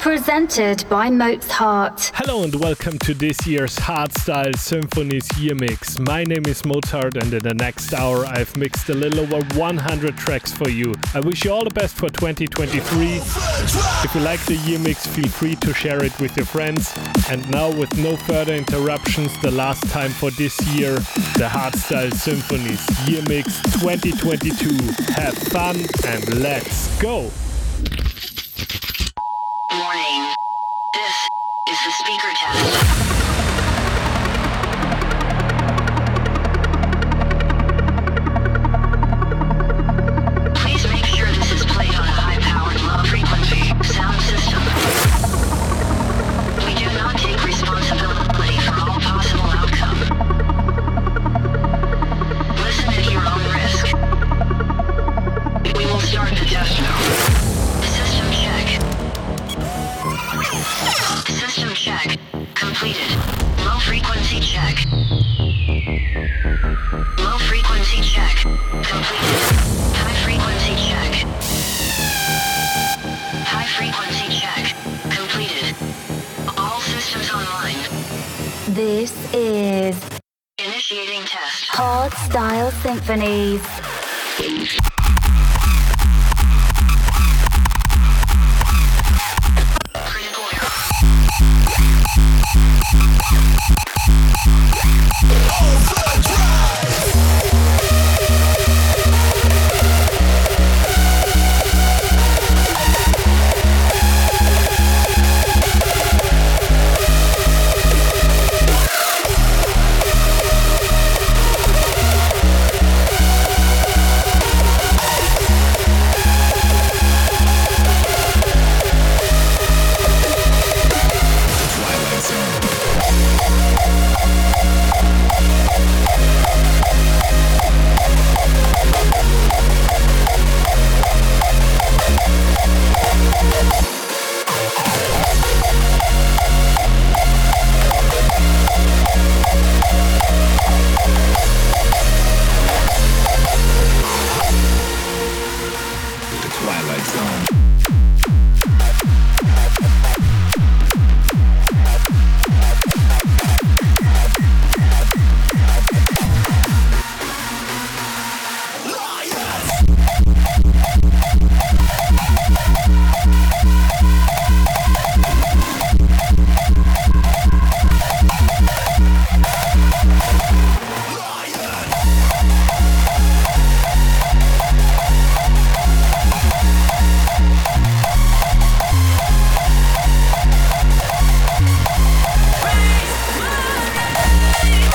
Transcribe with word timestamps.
presented 0.00 0.88
by 0.88 1.10
Mozart. 1.10 2.12
Hello 2.14 2.44
and 2.44 2.54
welcome 2.54 2.98
to 3.00 3.14
this 3.14 3.46
year's 3.46 3.76
Hardstyle 3.76 4.56
Symphonies 4.56 5.26
Year 5.38 5.56
Mix. 5.56 5.98
My 5.98 6.22
name 6.22 6.46
is 6.46 6.64
Mozart 6.64 7.16
and 7.16 7.34
in 7.34 7.42
the 7.42 7.54
next 7.54 7.92
hour 7.92 8.24
I've 8.24 8.56
mixed 8.56 8.88
a 8.90 8.94
little 8.94 9.20
over 9.20 9.58
100 9.58 10.16
tracks 10.16 10.52
for 10.52 10.68
you. 10.68 10.94
I 11.14 11.20
wish 11.20 11.44
you 11.44 11.52
all 11.52 11.64
the 11.64 11.70
best 11.70 11.96
for 11.96 12.08
2023. 12.10 13.16
If 14.04 14.14
you 14.14 14.20
like 14.20 14.44
the 14.46 14.54
Year 14.54 14.78
Mix, 14.78 15.06
feel 15.06 15.28
free 15.28 15.56
to 15.56 15.74
share 15.74 16.04
it 16.04 16.18
with 16.20 16.36
your 16.36 16.46
friends. 16.46 16.94
And 17.28 17.48
now 17.50 17.68
with 17.70 17.96
no 17.98 18.16
further 18.16 18.54
interruptions, 18.54 19.36
the 19.42 19.50
last 19.50 19.88
time 19.90 20.10
for 20.10 20.30
this 20.30 20.60
year, 20.68 20.94
the 20.94 21.48
Hardstyle 21.50 22.12
Symphonies 22.14 23.08
Year 23.08 23.22
Mix 23.28 23.60
2022. 23.80 25.12
Have 25.12 25.36
fun 25.36 25.76
and 26.06 26.40
let's 26.40 26.96
go! 27.02 27.30
Warning. 29.88 30.34
This 30.92 31.30
is 31.66 31.78
the 31.86 31.92
speaker 31.92 32.28
test. 32.34 33.17
Symphonies. 82.70 83.62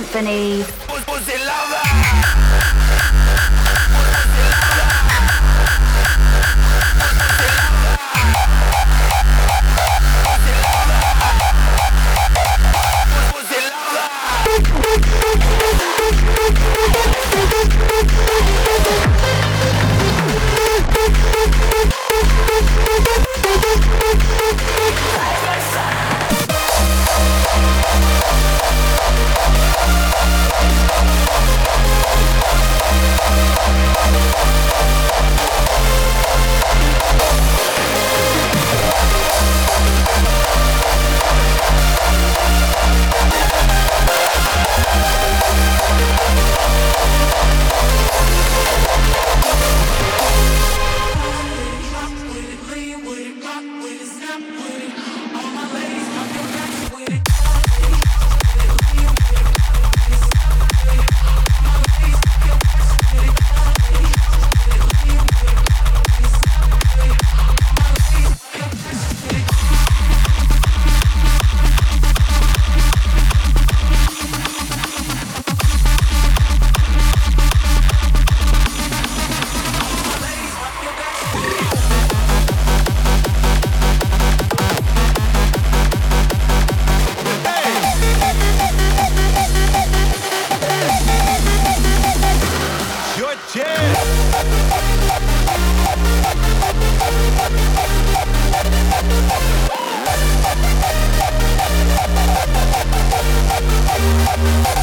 Symphony. 0.00 0.89
you 104.40 104.79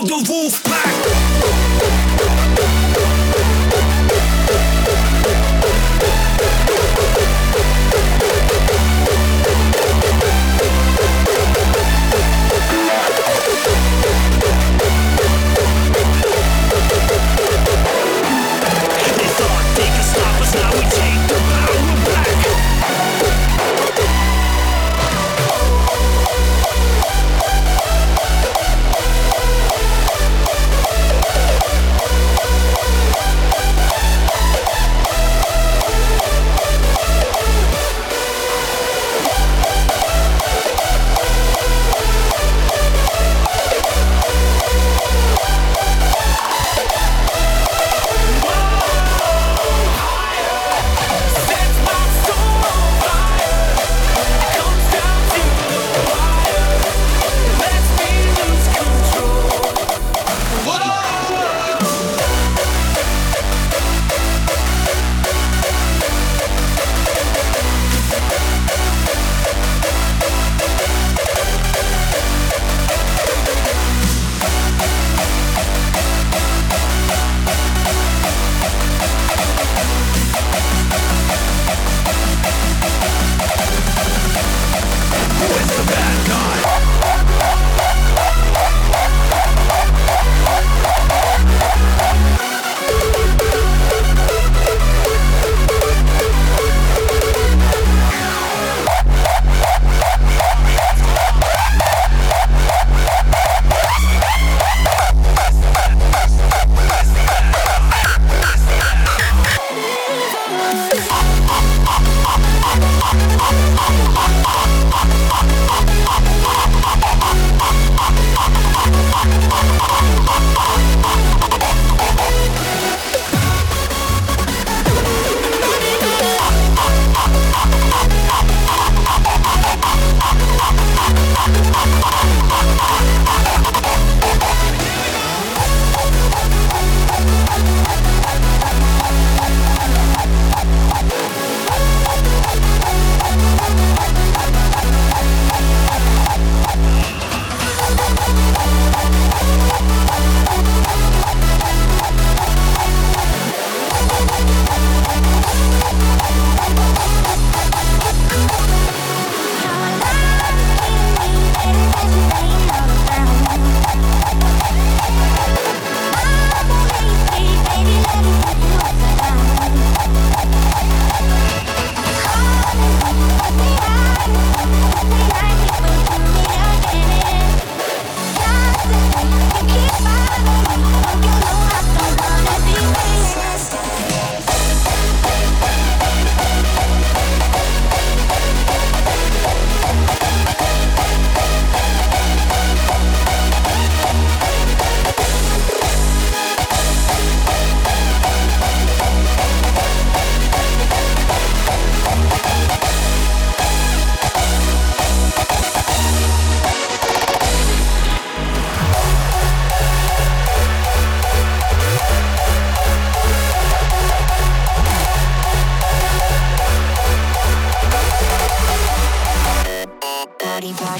of 0.00 0.06
the 0.06 0.32
wolf 0.32 0.62
pack. 0.62 0.97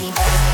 body. 0.00 0.47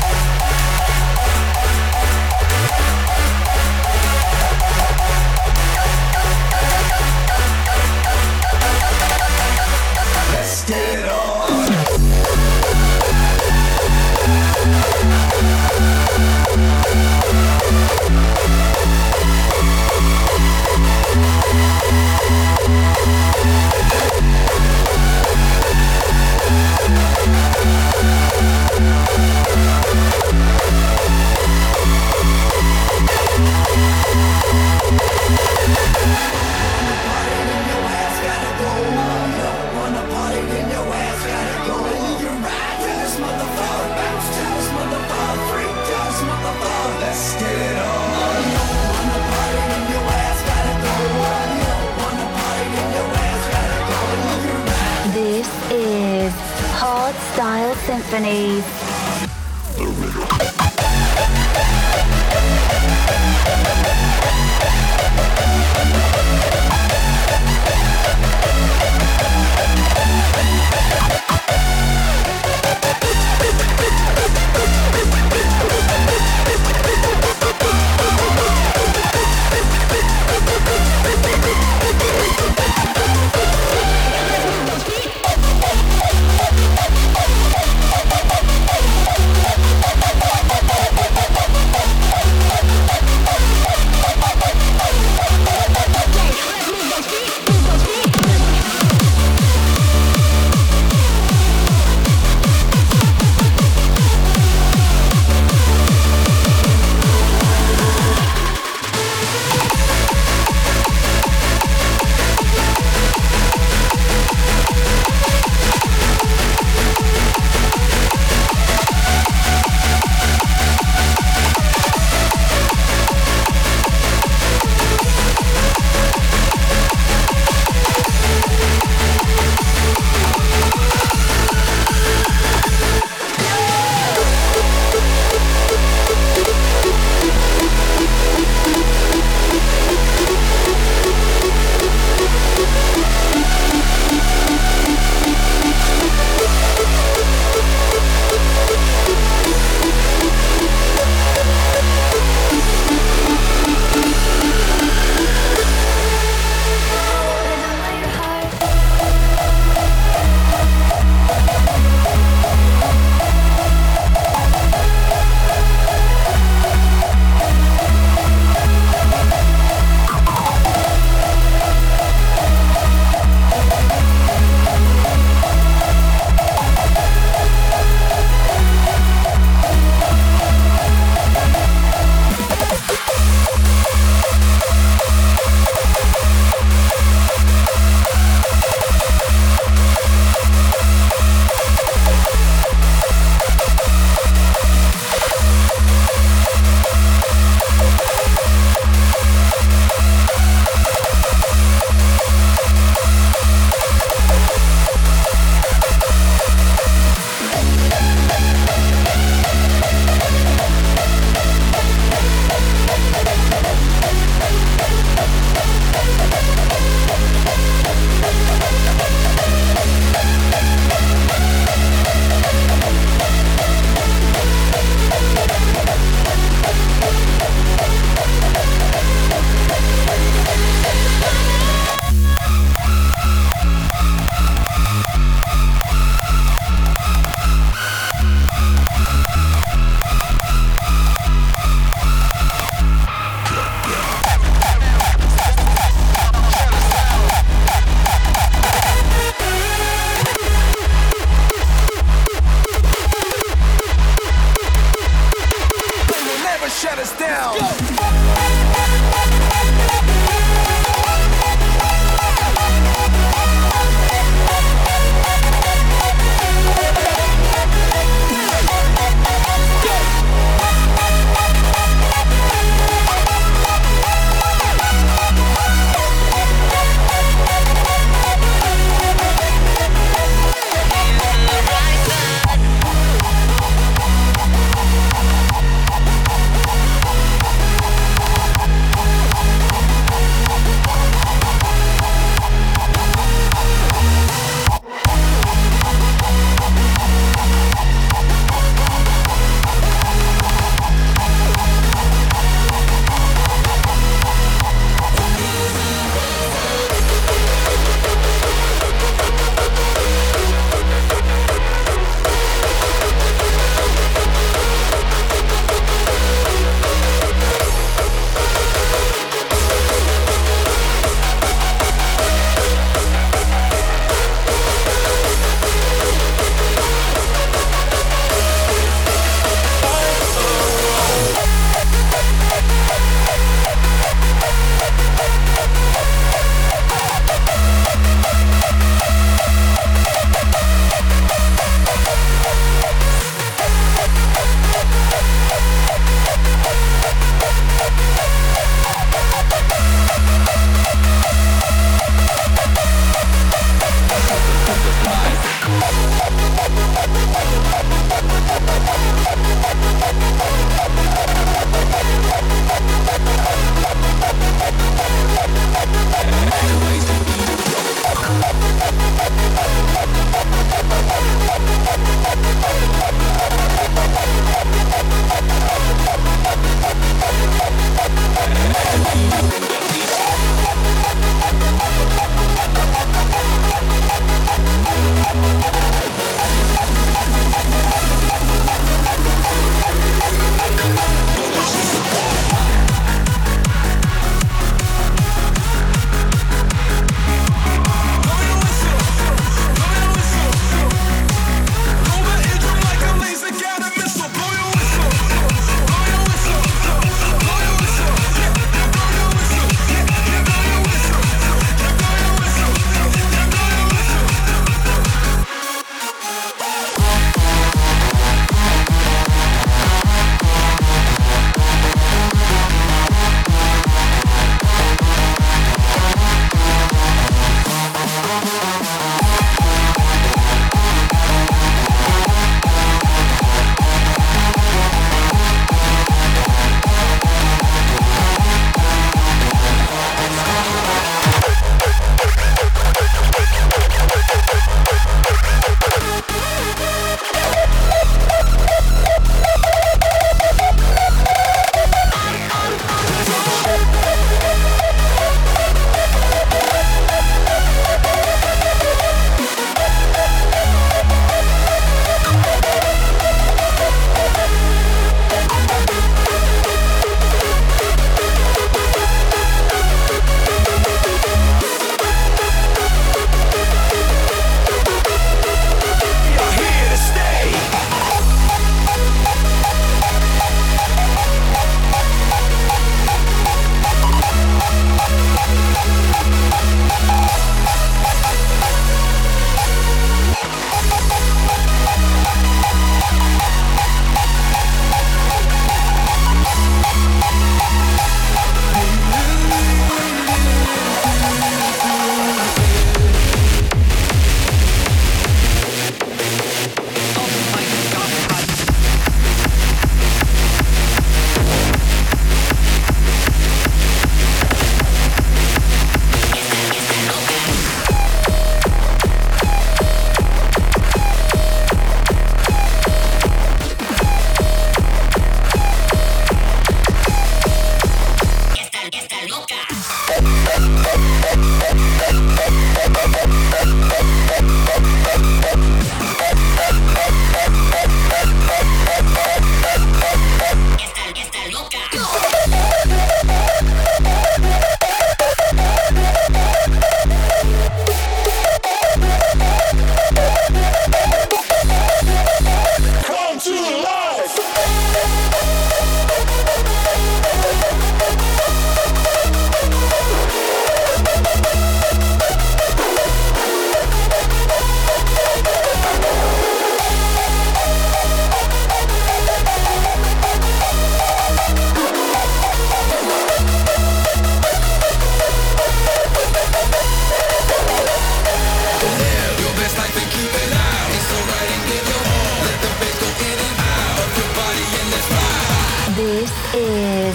The 586.55 587.13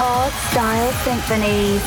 rogue 0.00 0.32
around 0.56 1.40
me 1.40 1.78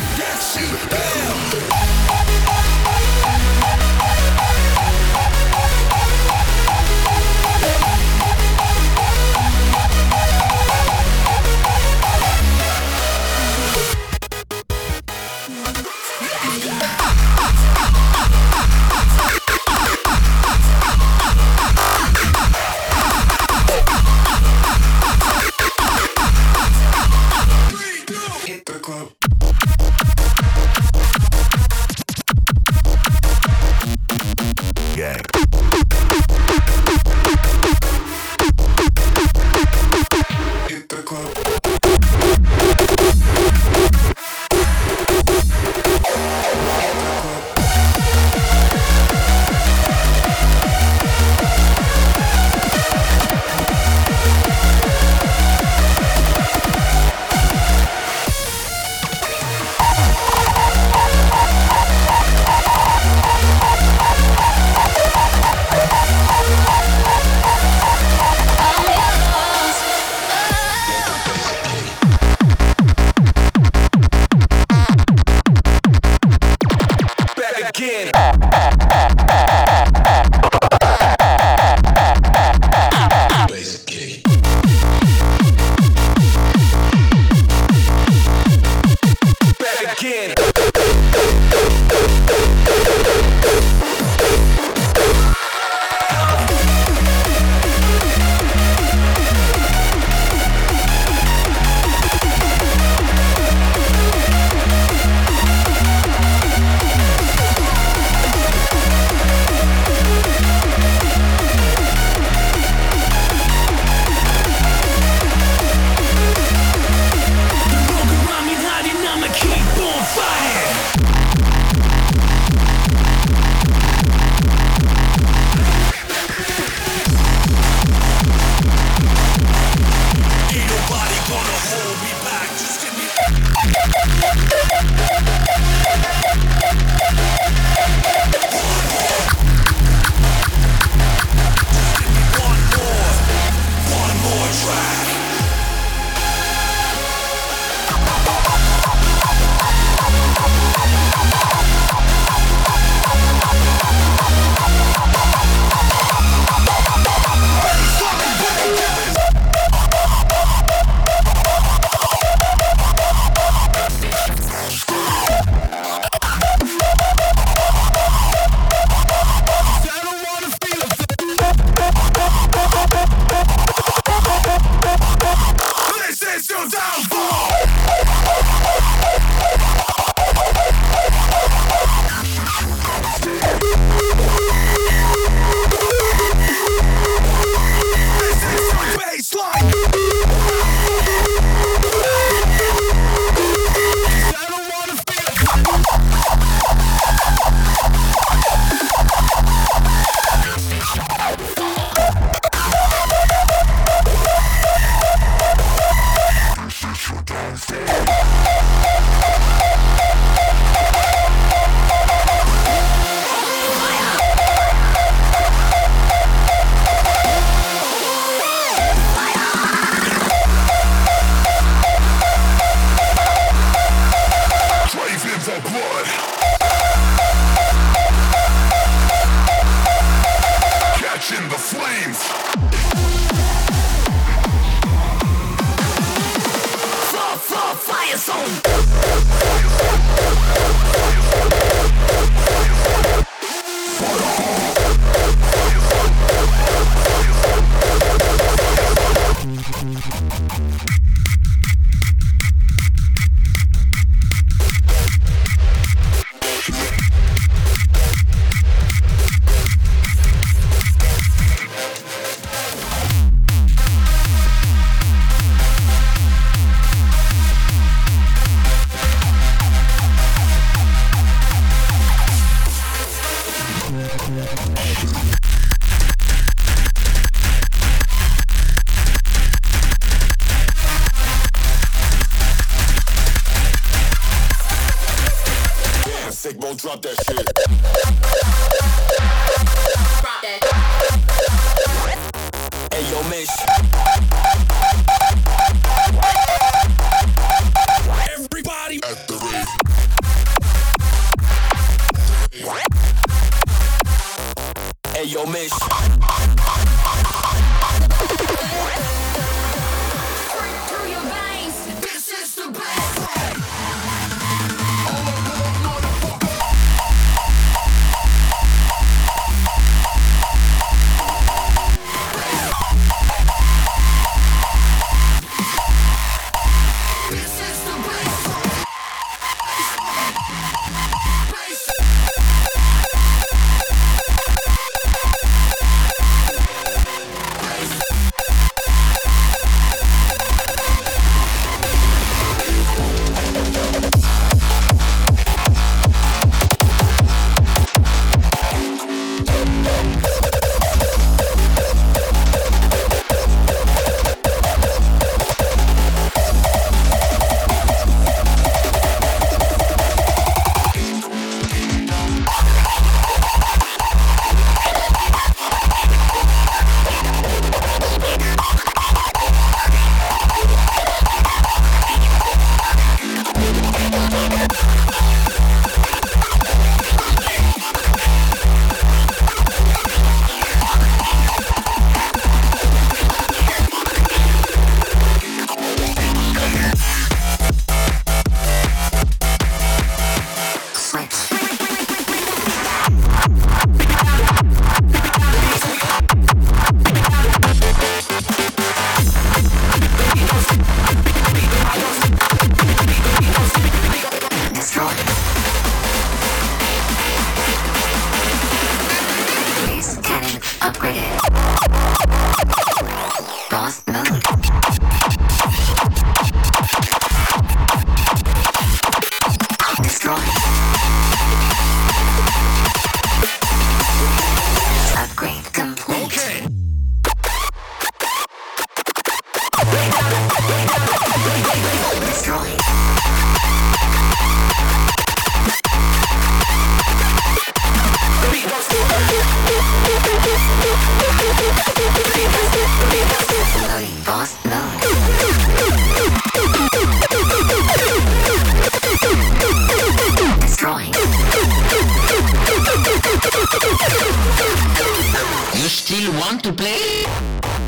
Still 456.13 456.31
want 456.33 456.63
to 456.63 456.71
play? 456.71 457.82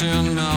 Begin 0.00 0.34
to 0.34 0.42
äh, 0.42 0.53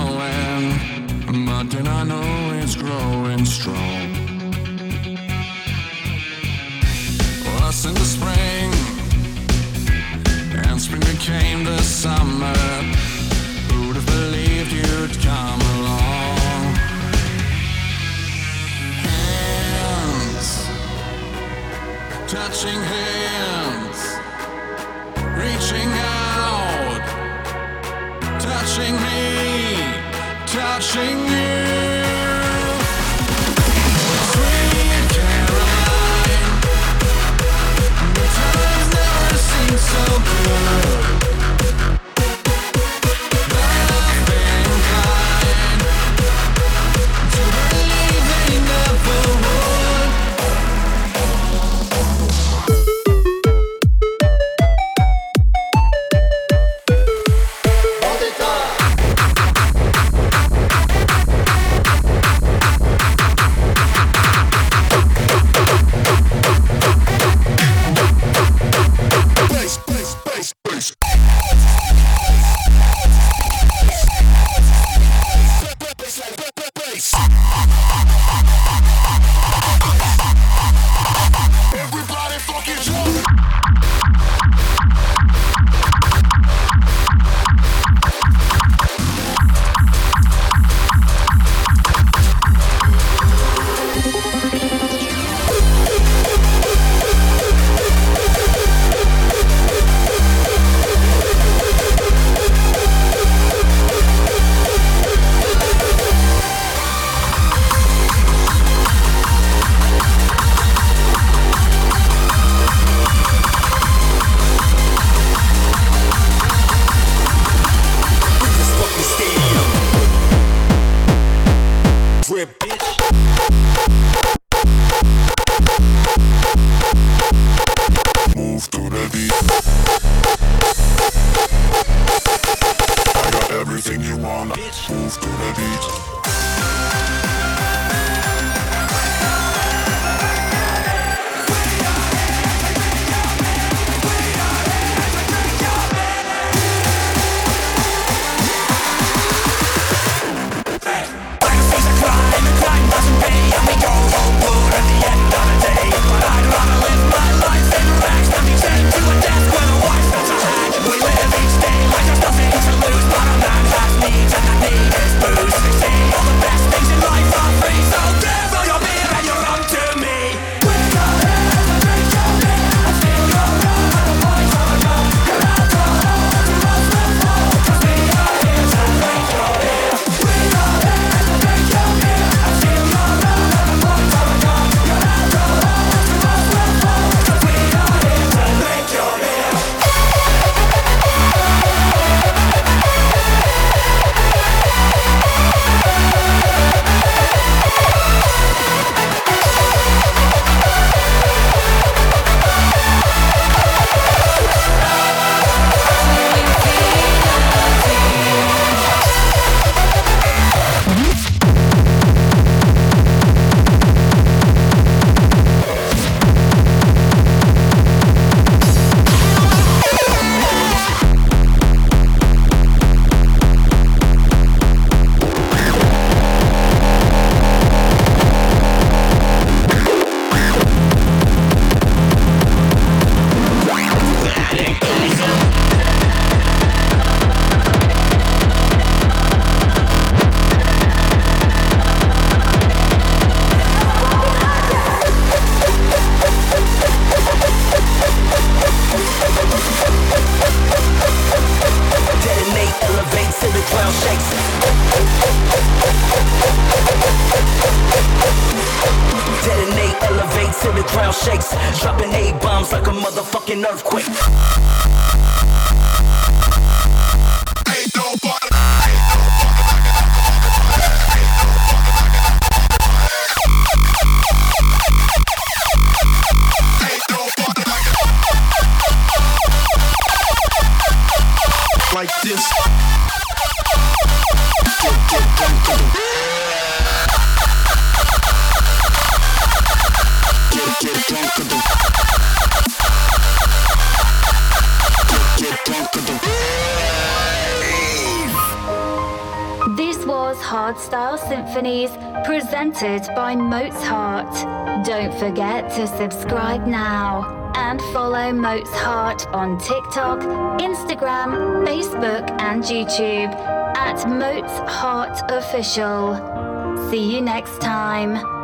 follow 308.65 308.97
Mozart 309.07 309.27
on 309.33 309.57
TikTok, 309.57 310.19
Instagram, 310.59 311.65
Facebook, 311.65 312.29
and 312.41 312.63
YouTube 312.63 313.33
at 313.77 314.07
Moats 314.07 314.57
Heart 314.71 315.31
Official. 315.31 316.15
See 316.89 317.15
you 317.15 317.21
next 317.21 317.61
time. 317.61 318.36